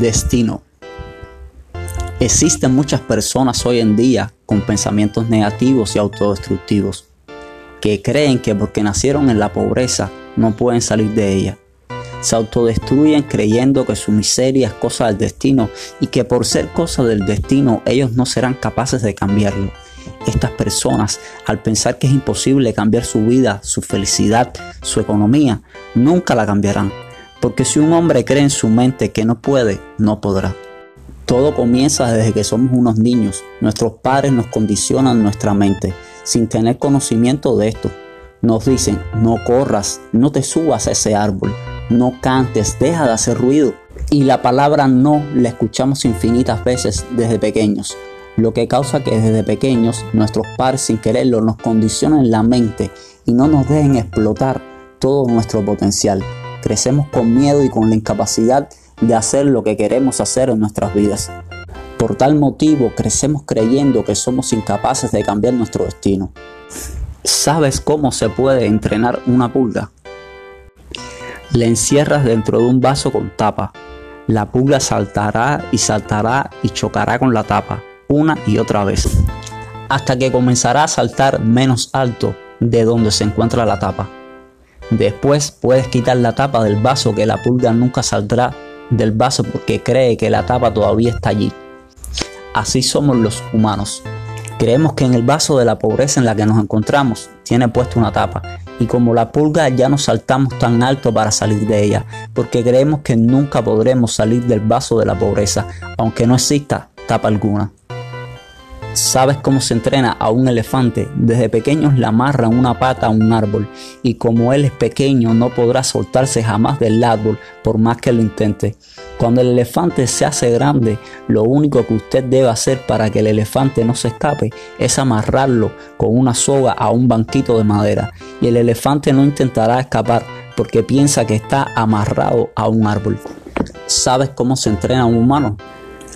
[0.00, 0.62] Destino.
[2.20, 7.04] Existen muchas personas hoy en día con pensamientos negativos y autodestructivos,
[7.82, 11.58] que creen que porque nacieron en la pobreza no pueden salir de ella.
[12.22, 15.68] Se autodestruyen creyendo que su miseria es cosa del destino
[16.00, 19.70] y que por ser cosa del destino ellos no serán capaces de cambiarlo.
[20.26, 25.60] Estas personas, al pensar que es imposible cambiar su vida, su felicidad, su economía,
[25.94, 26.90] nunca la cambiarán.
[27.40, 30.54] Porque si un hombre cree en su mente que no puede, no podrá.
[31.24, 33.44] Todo comienza desde que somos unos niños.
[33.60, 37.90] Nuestros padres nos condicionan nuestra mente sin tener conocimiento de esto.
[38.42, 41.54] Nos dicen, no corras, no te subas a ese árbol,
[41.88, 43.74] no cantes, deja de hacer ruido.
[44.10, 47.96] Y la palabra no la escuchamos infinitas veces desde pequeños,
[48.36, 52.90] lo que causa que desde pequeños nuestros padres sin quererlo nos condicionen la mente
[53.24, 54.60] y no nos dejen explotar
[54.98, 56.22] todo nuestro potencial.
[56.62, 58.68] Crecemos con miedo y con la incapacidad
[59.00, 61.30] de hacer lo que queremos hacer en nuestras vidas.
[61.98, 66.32] Por tal motivo crecemos creyendo que somos incapaces de cambiar nuestro destino.
[67.24, 69.90] ¿Sabes cómo se puede entrenar una pulga?
[71.52, 73.72] La encierras dentro de un vaso con tapa.
[74.26, 79.08] La pulga saltará y saltará y chocará con la tapa una y otra vez,
[79.88, 84.08] hasta que comenzará a saltar menos alto de donde se encuentra la tapa.
[84.90, 88.52] Después puedes quitar la tapa del vaso que la pulga nunca saldrá
[88.90, 91.52] del vaso porque cree que la tapa todavía está allí.
[92.54, 94.02] Así somos los humanos.
[94.58, 97.98] Creemos que en el vaso de la pobreza en la que nos encontramos tiene puesta
[97.98, 98.42] una tapa
[98.78, 103.00] y como la pulga ya no saltamos tan alto para salir de ella porque creemos
[103.00, 107.70] que nunca podremos salir del vaso de la pobreza aunque no exista tapa alguna.
[108.92, 111.08] ¿Sabes cómo se entrena a un elefante?
[111.14, 113.68] Desde pequeños le amarran una pata a un árbol
[114.02, 118.20] y como él es pequeño no podrá soltarse jamás del árbol por más que lo
[118.20, 118.74] intente.
[119.16, 123.28] Cuando el elefante se hace grande, lo único que usted debe hacer para que el
[123.28, 128.48] elefante no se escape es amarrarlo con una soga a un banquito de madera y
[128.48, 130.24] el elefante no intentará escapar
[130.56, 133.20] porque piensa que está amarrado a un árbol.
[133.86, 135.56] ¿Sabes cómo se entrena a un humano?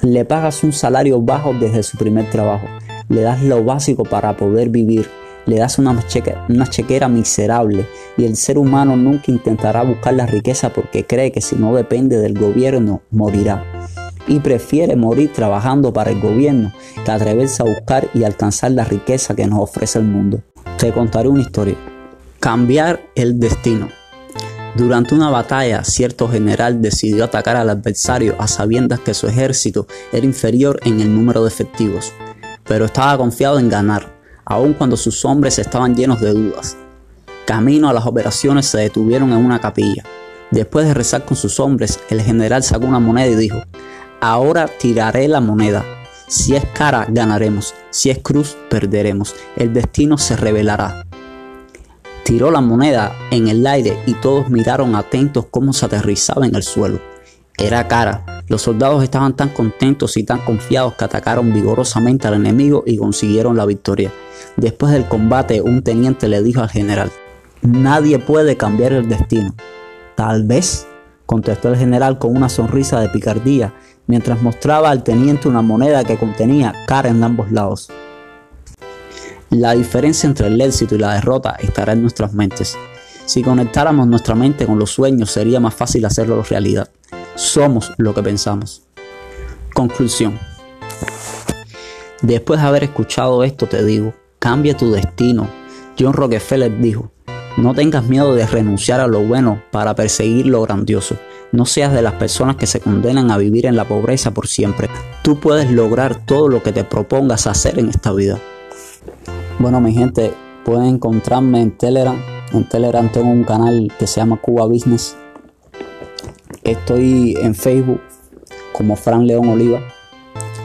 [0.05, 2.67] Le pagas un salario bajo desde su primer trabajo.
[3.09, 5.09] Le das lo básico para poder vivir.
[5.47, 7.87] Le das una, chequera miserable
[8.19, 12.19] y el ser humano nunca intentará buscar la riqueza porque cree que si no depende
[12.19, 13.65] del gobierno morirá.
[14.27, 16.71] Y prefiere morir trabajando para el gobierno
[17.03, 20.43] que atreverse a buscar y alcanzar la riqueza que nos ofrece el mundo.
[20.77, 21.77] Te contaré una historia.
[22.41, 23.89] Cambiar el destino.
[24.75, 30.27] Durante una batalla, cierto general decidió atacar al adversario a sabiendas que su ejército era
[30.27, 32.13] inferior en el número de efectivos,
[32.65, 34.13] pero estaba confiado en ganar,
[34.45, 36.77] aun cuando sus hombres estaban llenos de dudas.
[37.47, 40.03] Camino a las operaciones se detuvieron en una capilla.
[40.51, 43.63] Después de rezar con sus hombres, el general sacó una moneda y dijo,
[44.21, 45.85] ahora tiraré la moneda.
[46.27, 47.75] Si es cara, ganaremos.
[47.91, 49.37] Si es cruz, perderemos.
[49.57, 51.05] El destino se revelará.
[52.25, 56.63] Tiró la moneda en el aire y todos miraron atentos cómo se aterrizaba en el
[56.63, 56.99] suelo.
[57.59, 58.43] Era cara.
[58.49, 63.59] Los soldados estaban tan contentos y tan confiados que atacaron vigorosamente al enemigo y consiguieron
[63.59, 64.11] la victoria.
[64.57, 67.13] Después del combate, un teniente le dijo al general,
[67.61, 69.55] Nadie puede cambiar el destino.
[70.15, 70.87] Tal vez,
[71.27, 73.75] contestó el general con una sonrisa de picardía,
[74.07, 77.91] mientras mostraba al teniente una moneda que contenía cara en ambos lados.
[79.55, 82.77] La diferencia entre el éxito y la derrota estará en nuestras mentes.
[83.25, 86.91] Si conectáramos nuestra mente con los sueños sería más fácil hacerlo realidad.
[87.37, 88.83] Somos lo que pensamos.
[89.73, 90.41] Conclusión.
[92.21, 95.49] Después de haber escuchado esto te digo, cambia tu destino.
[95.97, 97.13] John Rockefeller dijo,
[97.57, 101.17] no tengas miedo de renunciar a lo bueno para perseguir lo grandioso.
[101.53, 104.91] No seas de las personas que se condenan a vivir en la pobreza por siempre.
[105.23, 108.41] Tú puedes lograr todo lo que te propongas hacer en esta vida.
[109.61, 110.35] Bueno, mi gente,
[110.65, 112.21] pueden encontrarme en Telegram.
[112.53, 115.17] En Telegram tengo un canal que se llama Cuba Business.
[116.65, 118.01] Estoy en Facebook
[118.73, 119.81] como Fran León Oliva.